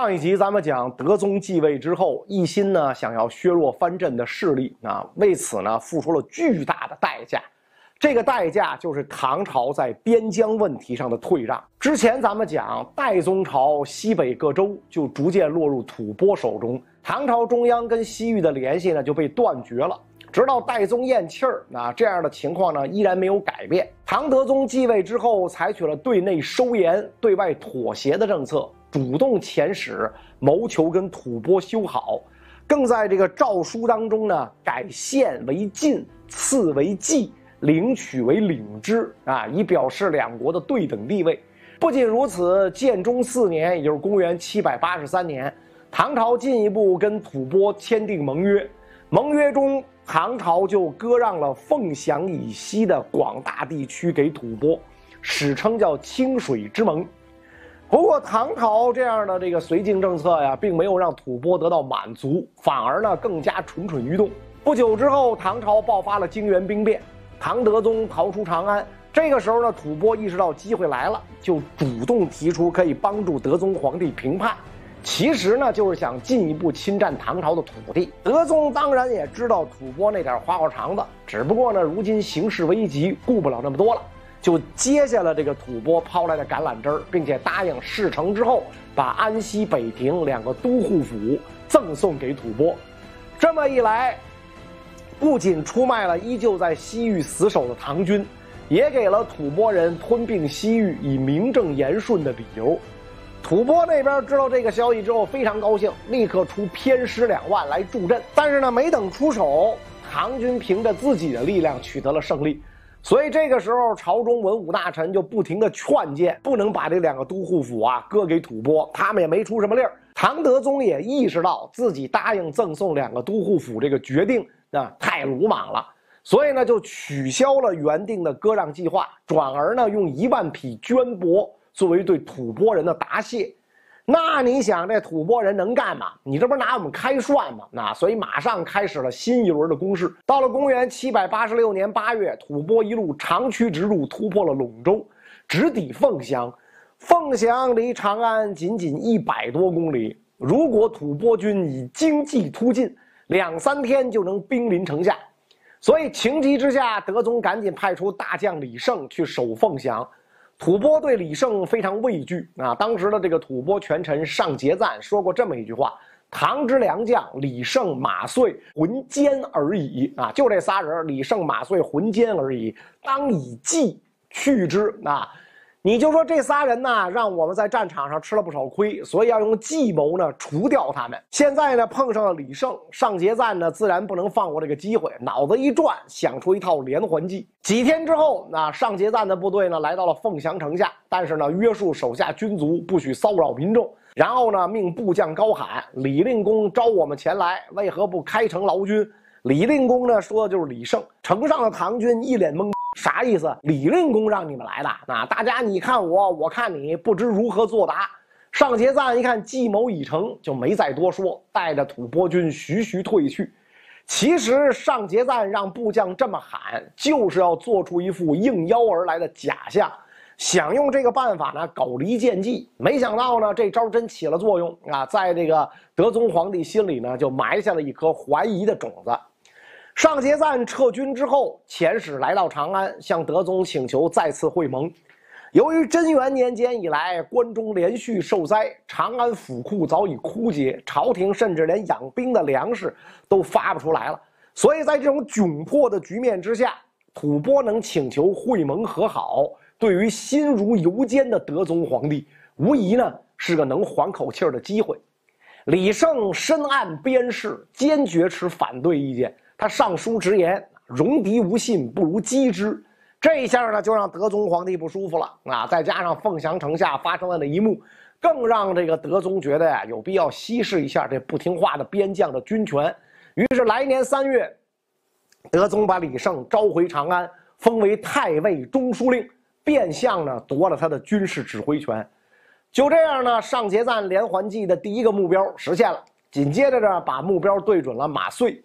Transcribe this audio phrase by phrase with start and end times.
[0.00, 7.42] 上一集咱们讲德宗继位之后，一心呢想要削弱藩镇的势力啊，为此呢付出了巨大的代价。
[7.98, 11.60] 这个代价就是唐朝在边疆问题上的退让。
[11.80, 20.00] 之前咱们讲代宗朝西北各州就逐渐落入吐蕃手中，唐朝中央跟西域的联系呢就被断绝了。
[20.30, 23.90] 直到代宗咽气儿，那这样的情况呢依然没有改变。
[24.06, 28.70] 唐德宗继位之后，采取了对内收严、对外妥协的政策。
[28.90, 32.20] 主动遣使谋求跟吐蕃修好，
[32.66, 41.38] 更在这个诏书当中呢改县为晋，赐为冀，领取为领之啊，以表示两国的对等地位。
[41.78, 45.52] 不仅如此，建中四年，也就是公元七百八十三年，
[45.90, 48.68] 唐朝进一步跟吐蕃签订盟约，
[49.10, 54.80] 盟约中唐朝就割让了凤翔以西的广大地区给吐蕃，
[55.20, 57.06] 史称叫清水之盟。
[57.90, 64.28] 不过，唐朝这样的这个绥靖政策呀，并没有让吐蕃得到满足，反而呢更加蠢蠢欲动。
[64.62, 67.00] 不久之后，唐朝爆发了泾原兵变，
[67.40, 68.86] 唐德宗逃出长安。
[69.10, 74.54] 这个时候呢，吐蕃意识到机会来了，就主动提出可以帮助德宗皇帝平叛，
[75.02, 78.12] 其实呢就是想进一步侵占唐朝的土地。
[78.22, 84.02] 德宗当然也知道吐蕃那点花花肠子，只不过呢，如今形势危急，顾不了那么多了。
[84.40, 88.62] 就接下了这个吐蕃抛来的橄榄枝，并且答应事成之后
[88.94, 91.38] 把安西、北平两个都护府
[91.68, 92.74] 赠送给吐蕃。
[93.38, 94.16] 这么一来，
[95.18, 98.24] 不仅出卖了依旧在西域死守的唐军，
[98.68, 102.78] 也给了吐蕃人吞并西域以名正言顺的理由。
[103.42, 108.20] 吐蕃那边知道这个消息之后非常高兴，立刻出偏师两万来助阵。
[108.34, 109.76] 但是呢，没等出手，
[110.10, 112.60] 唐军凭着自己的力量取得了胜利。
[113.02, 118.90] 所以这个时候，朝中文武大臣就不停的劝谏，不能把这两个都护府啊割给吐蕃。
[118.92, 119.92] 他们也没出什么力儿。
[120.14, 125.86] 唐德宗也意识到自己答应赠送两个都护府这个决定啊太鲁莽了，
[126.24, 133.54] 所以呢就取消了原定的割让计划，转而呢用一万匹绢帛作为对吐蕃人的答谢。
[134.10, 136.12] 那你想，这吐蕃人能干嘛？
[136.22, 137.66] 你这不是拿我们开涮吗？
[137.70, 140.10] 那所以马上开始了新一轮的攻势。
[140.24, 145.06] 到了公元七百八十六年八月，吐蕃一路长驱直入，突破了陇州，
[145.46, 146.50] 直抵凤翔。
[146.96, 152.96] 凤翔离长安仅仅一百多公里，如果吐蕃军以经济突进，
[153.26, 155.18] 两三天就能兵临城下。
[155.82, 160.08] 所以情急之下，德宗赶紧派出大将李胜去守凤翔。
[160.58, 162.74] 吐蕃对李胜非常畏惧啊！
[162.74, 165.94] 当时的这个吐蕃权臣上节赞说过这么一句话
[166.30, 172.74] ：“唐之良将，李胜、马遂、浑坚而已啊！”就这仨人，李胜、马遂、浑坚而已，
[173.04, 175.28] 当以计去之啊！
[175.88, 181.18] 你就说这仨人呢，让我们在战场上吃了不少亏，所以要用计谋呢除掉他们。
[181.30, 187.48] 现在呢碰上了李胜，上节赞呢自然不能放过这个机会，脑子一转，想出一套连环计。
[187.62, 199.10] 几天之后，那上节赞的部队呢来到了凤翔城下，但是呢约束手下军卒不许骚扰民众，然后呢命部将高喊：“李令公召我们前来，为何不开城劳军？”
[199.44, 201.02] 李令公呢说的就是李胜。
[201.22, 202.70] 城上的唐军一脸懵。
[202.98, 203.56] 啥意思？
[203.62, 205.24] 李令公让你们来的啊！
[205.26, 208.10] 大家你看我，我看你，不知如何作答。
[208.50, 213.54] 上节赞一看计谋已成，就没再多说，带着吐蕃军徐徐退去。
[214.04, 219.88] 其实上节赞让部将这么喊，就是要做出一副应邀而来的假象，
[220.36, 222.68] 想用这个办法呢搞离间计。
[222.78, 225.06] 没想到呢，这招真起了作用啊！
[225.06, 229.16] 在这个德宗皇帝心里呢，就埋下了一颗怀疑的种子。
[229.98, 234.88] 上节赞撤军之后，遣使来到长安，向德宗请求再次会盟。
[235.50, 242.94] 由于贞元年间以来，关中连续受灾，长安府库早已枯竭，朝廷甚至连养兵的粮食
[243.28, 244.20] 都发不出来了。
[244.54, 246.74] 所以在这种窘迫的局面之下，
[247.12, 249.50] 吐蕃能请求会盟和好，
[249.80, 252.24] 对于心如油煎的德宗皇帝，
[252.54, 254.96] 无疑呢是个能缓口气儿的机会。
[255.64, 259.34] 李胜深谙边事，坚决持反对意见。
[259.58, 262.82] 他上书直言：“戎狄无信，不如击之。”
[263.20, 265.66] 这一下呢，就让德宗皇帝不舒服了啊！
[265.66, 267.76] 再加上凤翔城下发生了那一幕，
[268.20, 272.94] 更让这个德宗觉得呀，有必要稀释一下这不听话的边将的军权。
[273.34, 274.48] 于是来年三月，
[275.50, 279.28] 德宗把李胜召回长安，封为太尉中书令，
[279.64, 282.08] 变相呢夺了他的军事指挥权。
[282.70, 286.00] 就这样呢，上节赞连环计的第一个目标实现了。
[286.30, 288.62] 紧接着呢，把目标对准了马遂。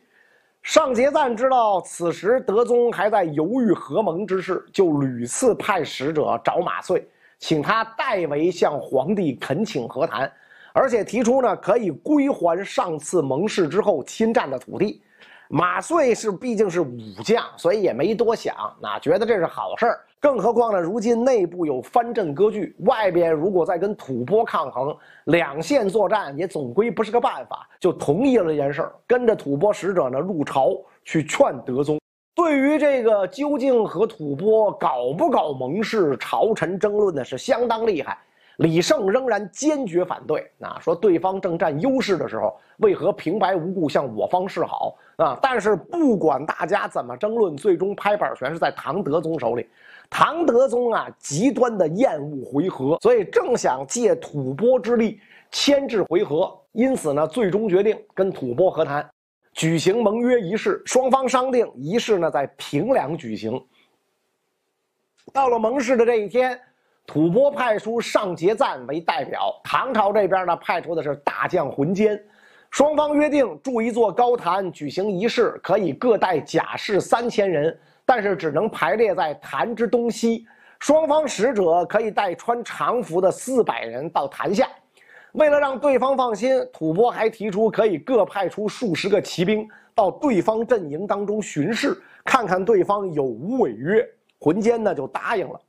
[0.64, 7.06] 尚结赞知道此时德宗还在犹豫合盟之事，就屡次派使者找马遂，
[7.38, 10.32] 请他代为向皇帝恳请和谈。
[10.72, 15.04] 而且提出呢可以归还上次盟誓之后侵占的土地。
[15.50, 20.00] 马遂是毕竟是武将，所以也没多想，哪觉得这是好事儿。
[20.24, 32.00] 更何况呢，如今内部有藩镇割据，外边如果再跟吐蕃抗衡，两线作战也总归不是个办法，就同意了这件事儿，跟着吐蕃使者呢入朝去劝德宗。
[32.34, 38.18] 对于这个究竟和吐蕃搞不搞盟誓，朝臣争论的是相当厉害。
[38.58, 45.38] 李胜仍然坚决反对，啊，说对方正占优势的时候，为何平白无故向我方示好啊？
[45.42, 49.68] 但是不管大家怎么争论，最终拍板权是在唐德宗手里。
[50.16, 55.20] 唐德宗啊，极端的厌恶回纥，所以正想借吐蕃之力
[55.50, 59.10] 牵制回纥，因此呢，最终决定跟吐蕃和谈。
[59.54, 63.60] 举行盟约仪式，双方商定仪式呢在平凉举行。
[65.34, 66.60] 到了盟誓的这一天，
[67.08, 72.24] 吐蕃派出上节赞为代表，唐朝这边呢派出的是大将浑坚，
[72.70, 77.76] 双方约定筑一座高坛举行仪式，可以各带甲士三千人，
[78.06, 80.46] 但是只能排列在坛之东西。
[80.80, 84.68] 双方使者可以带穿长服的四百人到坛下。
[85.32, 94.08] 为了让对方放心，吐蕃还提出可以各派出数十个骑兵到对方阵营当中巡视，看看对方有无违约。
[94.40, 95.60] 浑坚呢就答应了。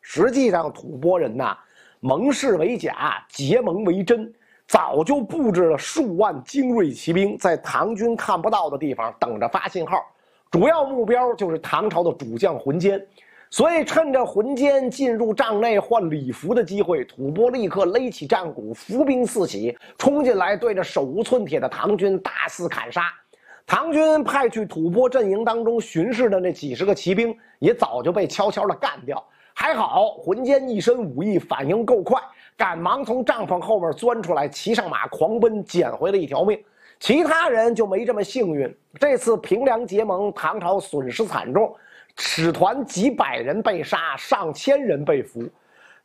[0.00, 1.56] 实际上，吐蕃人呐，
[2.00, 4.32] 盟誓为假，结盟为真，
[4.66, 10.04] 早就布置了数万精锐骑兵在唐军看不到的地方等着发信号，
[10.50, 13.00] 主要目标就是唐朝的主将浑坚。
[13.52, 23.02] 所以，趁着浑坚进入帐内换礼服的机会，吐蕃立刻勒起战鼓，伏兵四起，冲进来，对着手无寸铁的唐军大肆砍杀。
[23.66, 29.20] 唐军派去吐蕃阵营当中巡视的那几十个骑兵，也早就被悄悄地干掉。
[29.52, 32.20] 还好，浑坚一身武艺，反应够快，
[32.56, 36.56] 赶忙从帐篷后面钻出来，骑上马狂奔，捡回了一条命。
[37.00, 38.72] 其他人就没这么幸运。
[38.98, 41.74] 这次平凉结盟，唐朝损失惨重。
[42.16, 45.42] 使团几百人被杀，上千人被俘。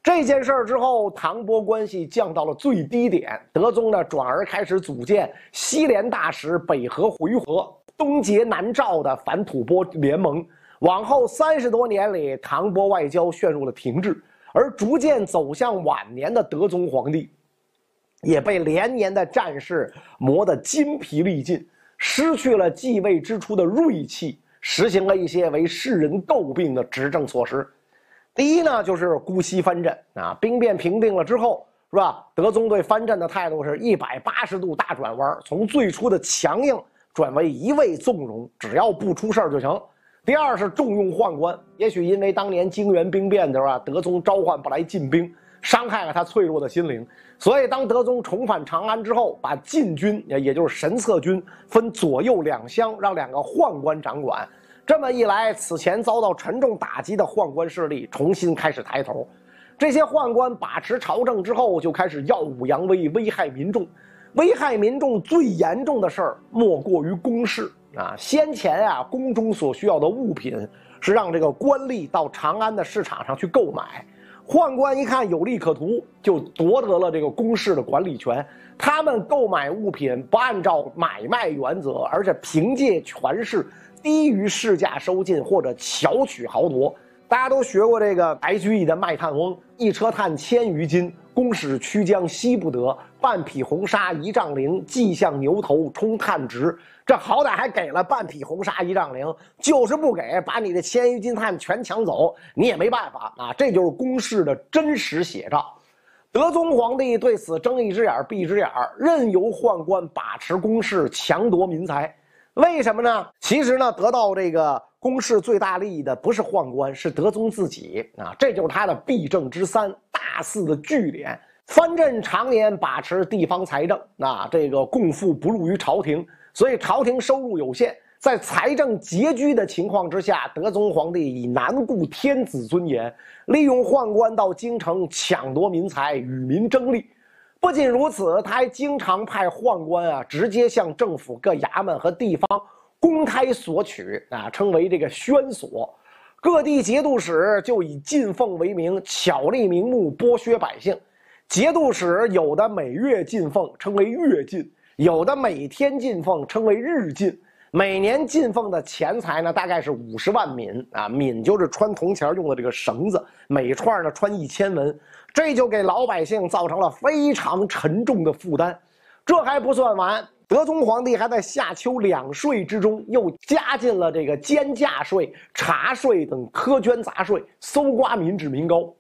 [0.02, 3.38] 这件事儿之后，唐波关系降到了最低点。
[3.52, 10.46] 德宗呢，转而开始组建西联大使，北和回纥，东结南诏的反吐蕃联盟。
[10.80, 14.16] 往后三十多年里，唐波外交陷入了停滞，
[14.54, 17.30] 而逐渐走向晚年的德宗皇帝，
[18.26, 21.66] 也被连年的战事磨得筋疲力尽，
[21.98, 24.42] 失去了继位之初的锐气。
[24.68, 27.68] 实行了一些为世人诟病的执政措施，
[28.34, 30.36] 第一呢，就是姑息藩镇啊。
[30.42, 32.26] 兵变平定了之后，是吧？
[32.34, 36.76] 德宗对藩镇的态度是一百八十度大转弯，从最初的强硬
[37.14, 39.80] 转为一味纵容，只要不出事儿就行。
[40.26, 45.32] 第二是重用宦官，也许因为当年泾原兵变的时候啊，德宗召唤不来禁兵，
[45.62, 47.06] 伤害了他脆弱的心灵，
[47.38, 54.48] 所以当德宗重返长安之后，把禁军也就是神策军分左右两厢，让两个宦官掌管。
[54.86, 59.28] 这么一来，此前遭到沉重打击的宦官势力重新开始抬头。
[59.78, 63.86] 这些宦官把持朝政之后，就开始耀武扬威，危害民众。
[64.36, 68.16] 危害民众最严重的事儿，莫过于公事啊。
[68.18, 70.56] 先前啊，宫中所需要的物品
[71.02, 74.06] 是让这个官吏到长安的市场上去购买。
[74.48, 78.46] 宦官一看有利可图，就夺得了这个公事的管理权。
[78.78, 83.66] 他们购买物品不按照买卖原则，而且凭借权势。
[84.04, 86.94] 低于市价收进或者巧取豪夺，
[87.28, 96.78] 大家都学过这个白居易的《卖炭翁》，一车炭千余斤，公使驱将惜不得，半匹红纱一丈绫，系向牛头充炭直。
[97.04, 103.54] 这好歹还给了半匹红纱一丈绫，就是不给，把你的千余斤炭全抢走，你也没办法啊！
[103.54, 105.66] 这就是公事的真实写照。
[106.32, 112.14] 德宗皇帝对此睁一只眼闭一只眼，任由宦官把持公事，强夺民财。
[112.56, 113.28] 为什么呢？
[113.40, 118.36] 其实呢，得到这个公事最大利益的不是宦官，是德宗自己啊！
[118.40, 121.38] 这就是他的弊政之三，大肆的聚敛。
[121.68, 127.96] 藩镇常年把持地方财政，那这个共赋不入于朝廷，所以朝廷收入有限。
[128.18, 133.14] 在财政拮据的情况之下，德宗皇帝以难顾天子尊严，
[133.46, 137.06] 利用宦官到京城抢夺民财，与民争利。
[137.60, 142.60] 不仅如此，他还经常派宦官啊，直接向政府各衙门和地方
[143.06, 145.94] 公开索取啊，称为这个宣索。
[146.42, 150.98] 各地节度使就以进奉为名，巧立名目剥削百姓。
[151.48, 154.64] 节度使有的每月进奉，称为月进；
[154.96, 157.40] 有的每天进奉，称为日进。
[157.70, 165.00] 每年进奉的钱财呢，大概是五十万闽啊，闽就是穿铜钱用的这个绳子，每串呢穿一千文，
[165.32, 168.76] 这就给老百姓造成了非常沉重的负担。
[169.24, 178.94] 这还不算完，德宗皇帝还在夏秋两税之中又加进了这个监价税、茶税等苛捐杂税，搜刮民脂民膏。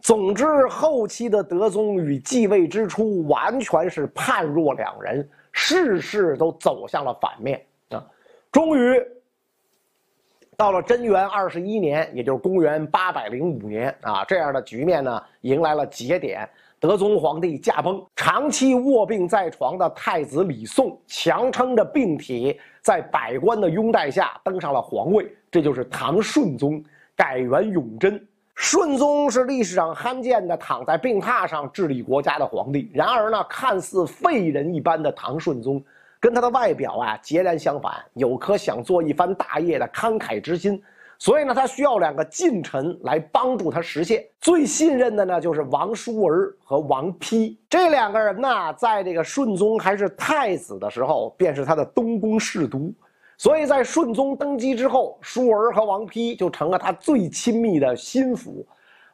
[0.00, 7.60] 总之，后期的德宗与继位之初完全是判若两人，事事都走向了反面
[7.90, 8.04] 啊。
[8.52, 9.02] 终于
[10.56, 16.48] 到了贞元二十一年，也就是公元八百零五年啊，这样的局面呢，迎来了节点。
[16.78, 26.82] 德宗皇帝驾崩，长期卧病在床的太子李诵强撑着病体，在百官的拥戴下登上了皇位，这就是唐顺宗，
[27.16, 28.22] 改元永贞。
[28.54, 32.90] 顺宗是历史上罕见的躺在病榻上治理国家的皇帝。
[32.94, 35.82] 然而呢，看似废人一般的唐顺宗。
[36.18, 40.82] 跟他的外表啊截然相反，有颗想做一番大业的慷慨之心，
[41.18, 44.24] 所以呢，他需要两个近臣来帮助他实现。
[44.40, 52.92] 最信任的呢，就是王叔儿和王丕这两个人呢，在这个顺宗还是太子的时候，便是他的东宫侍读，
[53.38, 58.66] 所以在顺宗登基之后，叔儿和王丕就成了他最亲密的心腹。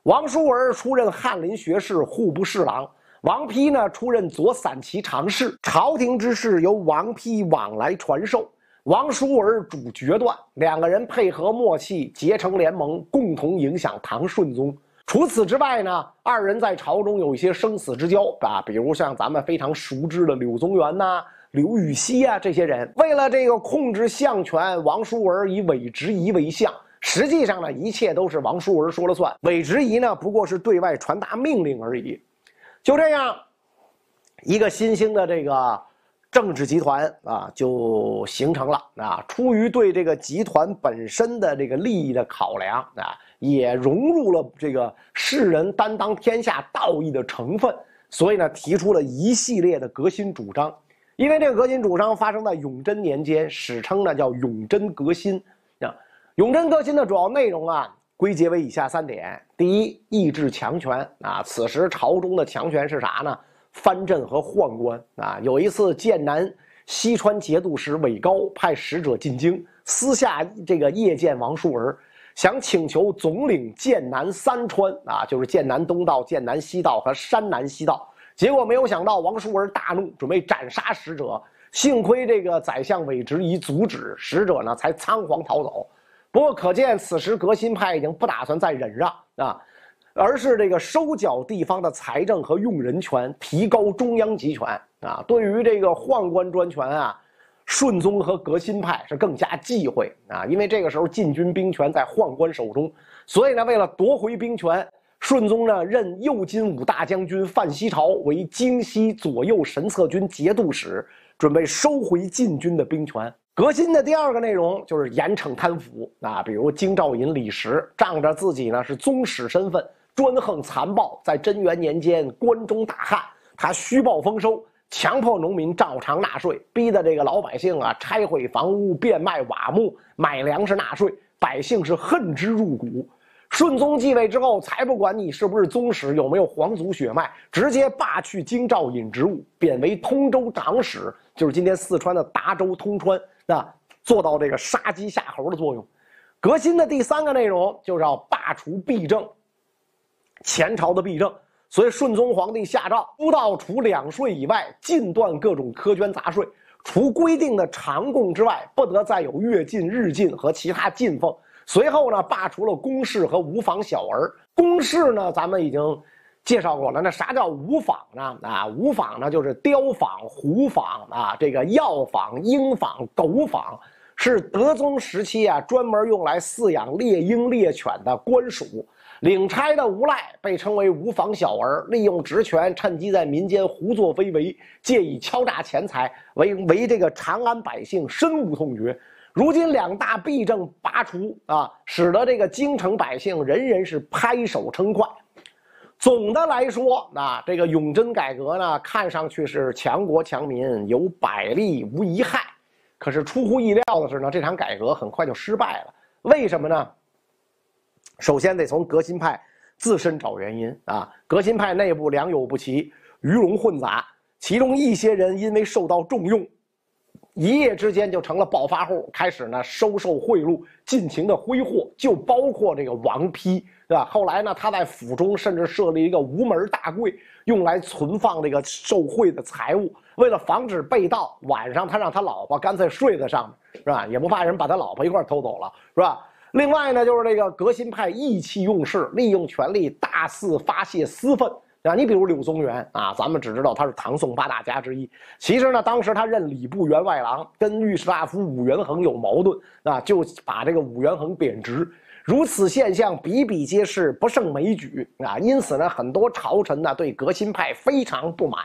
[0.02, 2.88] 王叔儿出任翰林学士、户部侍郎。
[3.22, 8.50] 王丕呢出任左散骑常侍，朝廷之事由王丕往来传授，
[8.84, 14.76] 王叔儿主决断，两个人配合默契，结成联盟，共同影响唐顺宗。
[15.06, 21.22] 除此之外呢，二人在朝中有一些生死之交啊，比如像咱们非常熟知的柳宗元呐、
[21.52, 32.20] 刘禹锡啊这些人，为了这个控制相权，王叔儿以韦执仪为相，实际上呢，一切都是王叔儿说了算，韦执仪呢不过是对外传达命令而已。
[32.82, 33.36] 就这样，
[34.42, 35.80] 一个新兴的这个
[36.32, 39.22] 政治集团啊，就形成了啊。
[39.28, 47.72] 出于对这个集团本身的这个利益的考量啊，也融入了这个世人担当天下道义的成分，
[48.08, 50.74] 所以呢，提出了一系列的革新主张。
[51.16, 55.36] 因为这个革新主张发生在永贞年间，史称呢叫永贞革新
[55.80, 55.94] 啊。
[56.36, 57.94] 永贞革新的主要内容啊。
[58.16, 61.42] 归结为以下三点：第一，抑制强权啊。
[61.44, 63.38] 此时朝中的强权是啥呢？
[63.72, 65.38] 藩镇和宦官啊。
[65.42, 66.52] 有一次，剑南
[66.86, 71.98] 西川节度使韦高派使者进京，私下这个夜见王叔儿，
[72.34, 78.08] 想请求总领剑南三川啊，就是剑南东道、剑南西道和山南西道。
[78.34, 81.40] 结果没有想到，王叔儿大怒，准备斩杀使者。
[81.70, 85.86] 幸亏这个宰相韦执仪阻止，使者呢才仓皇逃走。
[86.30, 89.60] 不过，可见此时革新派已经不打算再忍让啊，
[90.14, 94.68] 而是这个收缴地方的财政和用人权，提高中央集权
[95.00, 95.24] 啊。
[95.26, 97.18] 对于这个宦官专权啊，
[97.66, 102.92] 顺宗和革新派是更加忌讳啊，因为这个时候禁军兵权在宦官手中，
[103.26, 104.86] 所以呢，为了夺回兵权，
[105.20, 111.06] 顺宗呢任右金吾大将军范希朝为京西左右神策军节度使，
[111.38, 113.32] 准备收回禁军的兵权。
[113.54, 123.20] 革新的第二个内容就是严惩贪腐啊，比如京兆尹李石仗着自己呢是宗室身份，专横残暴，在贞元年间关中大旱，
[123.56, 133.08] 他虚报丰收，强迫农民照常纳税，逼得这个老百姓啊拆毁房屋、变卖瓦木、买粮食纳税，百姓是恨之入骨。
[133.48, 143.20] 顺宗继位之后，才不管你是不是宗室，有没有皇族血脉，直接罢去京兆尹职务，贬为通州长史，就是今天四川的达州、通川。
[143.46, 143.66] 那，
[144.02, 145.86] 做到这个杀鸡吓猴的作用。
[146.40, 149.28] 革新的第三个内容就是要罢除弊政，
[150.42, 151.32] 前朝的弊政。
[151.68, 156.46] 所以顺宗皇帝下诏，出道除两税以外，禁断各种苛捐杂税。
[156.84, 161.34] 除规定的常贡之外，不得再有月进、日进和其他进奉。
[161.66, 164.30] 随后呢，罢除了公事和无坊小儿。
[164.54, 165.80] 公事呢，咱们已经。
[166.44, 168.36] 介绍过了，那啥叫无坊呢？
[168.42, 173.78] 啊，无坊呢就是雕坊、虎坊啊，这个药坊、鹰坊、狗坊，
[174.16, 178.64] 是德宗时期啊专门用来饲养猎鹰、猎犬的官署。
[179.22, 188.98] 领差的无赖被称为无房小儿，利用职权趁机在民间胡作非为，借以敲诈钱财，为为这个长安百姓深恶痛绝。
[189.32, 195.06] 如今两大弊政拔除啊，使得这个京城百姓人人是拍手称快。
[196.00, 202.40] 总的来说，那这个永贞改革呢，看上去是强国强民，有百利无一害。
[202.98, 205.94] 可是出乎意料的是呢，这场改革很快就失败了。
[206.22, 206.88] 为什么呢？
[208.22, 209.38] 首先得从革新派
[209.76, 211.12] 自身找原因啊。
[211.26, 214.06] 革新派内部良莠不齐，鱼龙混杂，
[214.38, 216.46] 其中一些人因为受到重用，
[217.34, 224.04] 一夜之间就成了暴发户，开始呢收受贿赂，尽情的挥霍，就包括这个王丕，对吧？
[224.04, 227.12] 后来呢，他在府中甚至设立一个无门大柜，
[227.46, 229.92] 用来存放这个受贿的财物。
[230.14, 234.06] 为了防止被盗，晚上他让他老婆干脆睡在上面，是吧？
[234.06, 236.24] 也不怕人把他老婆一块偷走了，是吧？
[236.52, 241.50] 另外呢，就是这个革新派意气用事，利用权力大肆发泄私愤。
[241.82, 245.10] 啊，你比如柳宗元啊，咱们只知道他是唐宋八大家之一。
[245.40, 251.90] 其实呢，当时他任礼部员外郎，跟御史大夫武元衡有矛盾，啊，就把这个武元衡贬职。
[252.22, 255.38] 如此现象比比皆是，不胜枚举啊。
[255.40, 258.60] 因此呢，很多朝臣呢对革新派非常不满，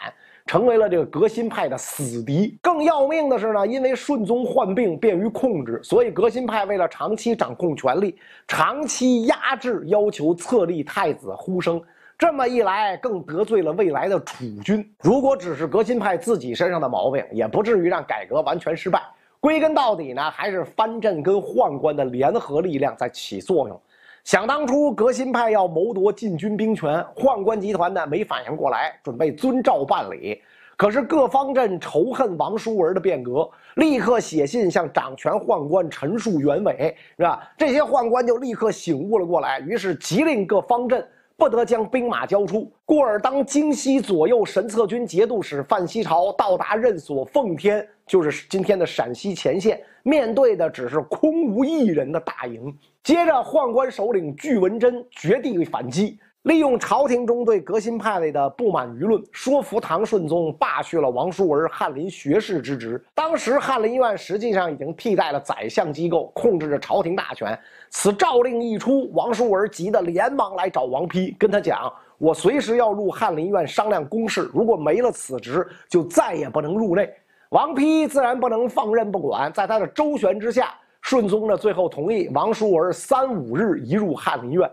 [0.48, 2.58] 成为了这个革新派的死敌。
[2.62, 11.80] 更要命的是呢，因为顺宗患病便于控制，所以革新派为了长期掌控权力，长期压制，要求册立太子呼声。
[12.18, 14.84] 这么一来，更得罪了未来的储君。
[15.04, 19.04] 如果只是革新派自己身上的毛病，也不至于让改革完全失败。
[19.40, 23.80] 归根到底呢，还是藩镇跟宦官的联合力量在起作用。
[24.28, 30.42] 想当初，革新派要谋夺禁军兵权，宦官集团呢没反应过来，准备遵照办理。
[30.76, 37.50] 可是各方阵仇恨王叔文的变革，立刻写信向掌权宦官陈述原委，是吧？
[37.58, 41.08] 这些宦官就立刻醒悟了过来，于是急令各方阵。
[41.38, 42.70] 不得将兵马交出。
[42.84, 52.76] 故而，当京西左右神策军节度使范希朝到达任所奉天，就是今天的陕西前线，面对的只是空无一人的大营。
[53.04, 56.20] 接着，宦官首领巨文贞绝地反击。
[56.44, 63.04] 利用朝廷中对革新派位的不满舆论，说服唐顺宗罢去了王叔文翰林学士之职。
[63.14, 67.60] 当时翰林院实际上已经替代了宰相机构，控制着朝廷大权。
[67.90, 77.14] 此诏令一出，王叔文急得连忙来找王丕，跟他讲：“我随时要入翰林院商量公事，如果没了此职，就再也不能入内。”
[77.52, 84.70] 王丕自然不能放任不管，在他的周旋之下，顺宗呢最后同意王叔文三五日移入翰林院。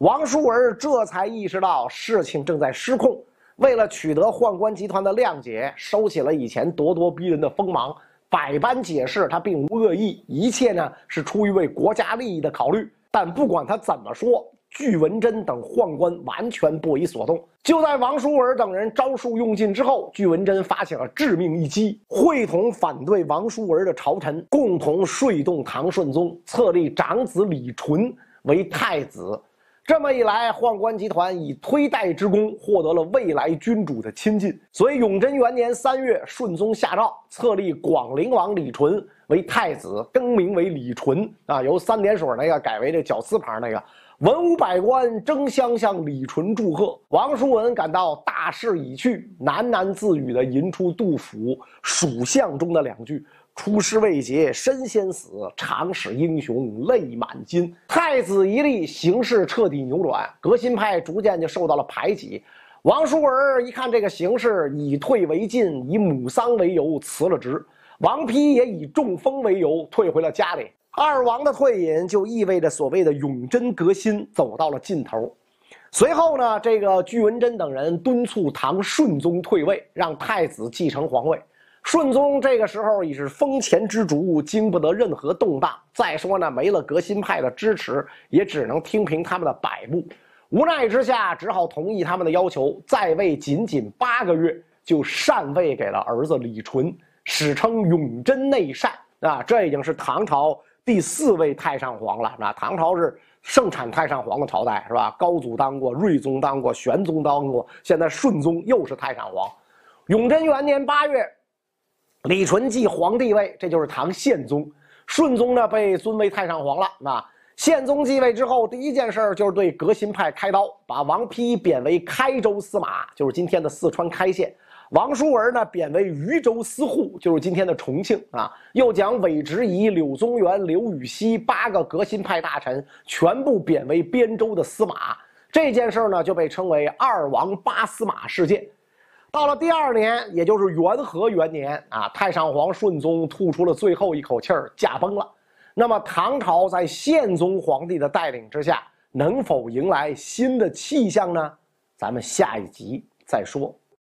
[0.00, 3.18] 王叔文这才意识到事情正在失控，
[3.56, 7.96] 为了取得宦官集团的谅解，收起了以前咄咄逼人的锋芒，
[8.28, 12.86] 百般解释他并无恶意，一切呢是出于为国家利益的考虑。
[13.10, 17.42] 但不管他怎么说，巨文贞等宦官完全不为所动。
[17.62, 29.40] 就在王叔文等人招数用尽之后，巨文贞发起了致命一击，会同反对王叔文的朝臣，共同睡动唐顺宗，册立长子李纯为太子。
[29.86, 34.52] 这么一来，宦官集团以推戴之功获得了未来君主的亲近。
[34.72, 43.80] 所以，永贞元年三月，顺宗下诏册立广陵王李纯为太子，更名为李纯啊，由三点水那个改为这绞丝旁那个。
[44.18, 46.98] 文武百官争相向李纯祝贺。
[47.10, 51.38] 王叔文感到大势已去，喃喃自语地吟出杜甫
[51.82, 53.24] 《蜀相》中的两句。
[53.56, 57.74] 出师未捷身先死，长使英雄泪满襟。
[57.88, 62.44] 太子一立，形势彻底扭转，革新派逐渐就受到了排挤。
[62.82, 67.60] 王叔文一看这个形势，以退为进，以母丧为由辞了职。
[68.00, 70.70] 王丕也以中风为由退回了家里。
[70.90, 75.34] 二王的退隐，就意味着所谓的永贞革新走到了尽头。
[75.90, 81.40] 随后呢，这个巨文贞等人敦促唐顺宗退位，让太子继承皇位。
[81.86, 85.70] 顺宗这个时候已是风前之烛，经不得任何动荡。
[85.94, 90.04] 再说呢，没了革新派的支持，也只能听凭他们的摆布。
[90.48, 99.40] 无奈之下，只好同意他们的要求，在位仅仅八个月，就禅位给了儿子李纯，史称永贞内禅啊。
[99.44, 102.34] 这已经是唐朝第四位太上皇了。
[102.36, 105.14] 那唐朝是盛产太上皇的朝代，是吧？
[105.16, 109.48] 高祖当过，睿宗当过，玄宗当过，现在顺宗又是太上皇。
[110.08, 111.24] 永贞元年八月。
[112.28, 114.68] 李纯继皇帝位，这就是唐宪宗。
[115.06, 116.88] 顺宗呢被尊为太上皇了。
[116.98, 124.48] 那宪宗继位之后，第一件事就是对革新派开刀，把王丕贬为开州司马，就是今天的四川开县；
[124.90, 128.52] 王叔文呢贬为渝州司户，就是今天的重庆啊。
[128.72, 135.16] 又将韦执仪、柳宗元、刘禹锡八个革新派大臣全部贬为边州的司马。
[135.52, 138.66] 这件事呢就被称为“二王八司马事件”。
[139.36, 145.30] 到了第二年，也就是元和元年啊，太上皇顺宗吐出了最后一口气儿，驾崩了。
[145.74, 151.52] 那么，唐朝在宪宗皇帝的带领之下，能否迎来新的气象呢？
[151.98, 153.74] 咱们下一集再说。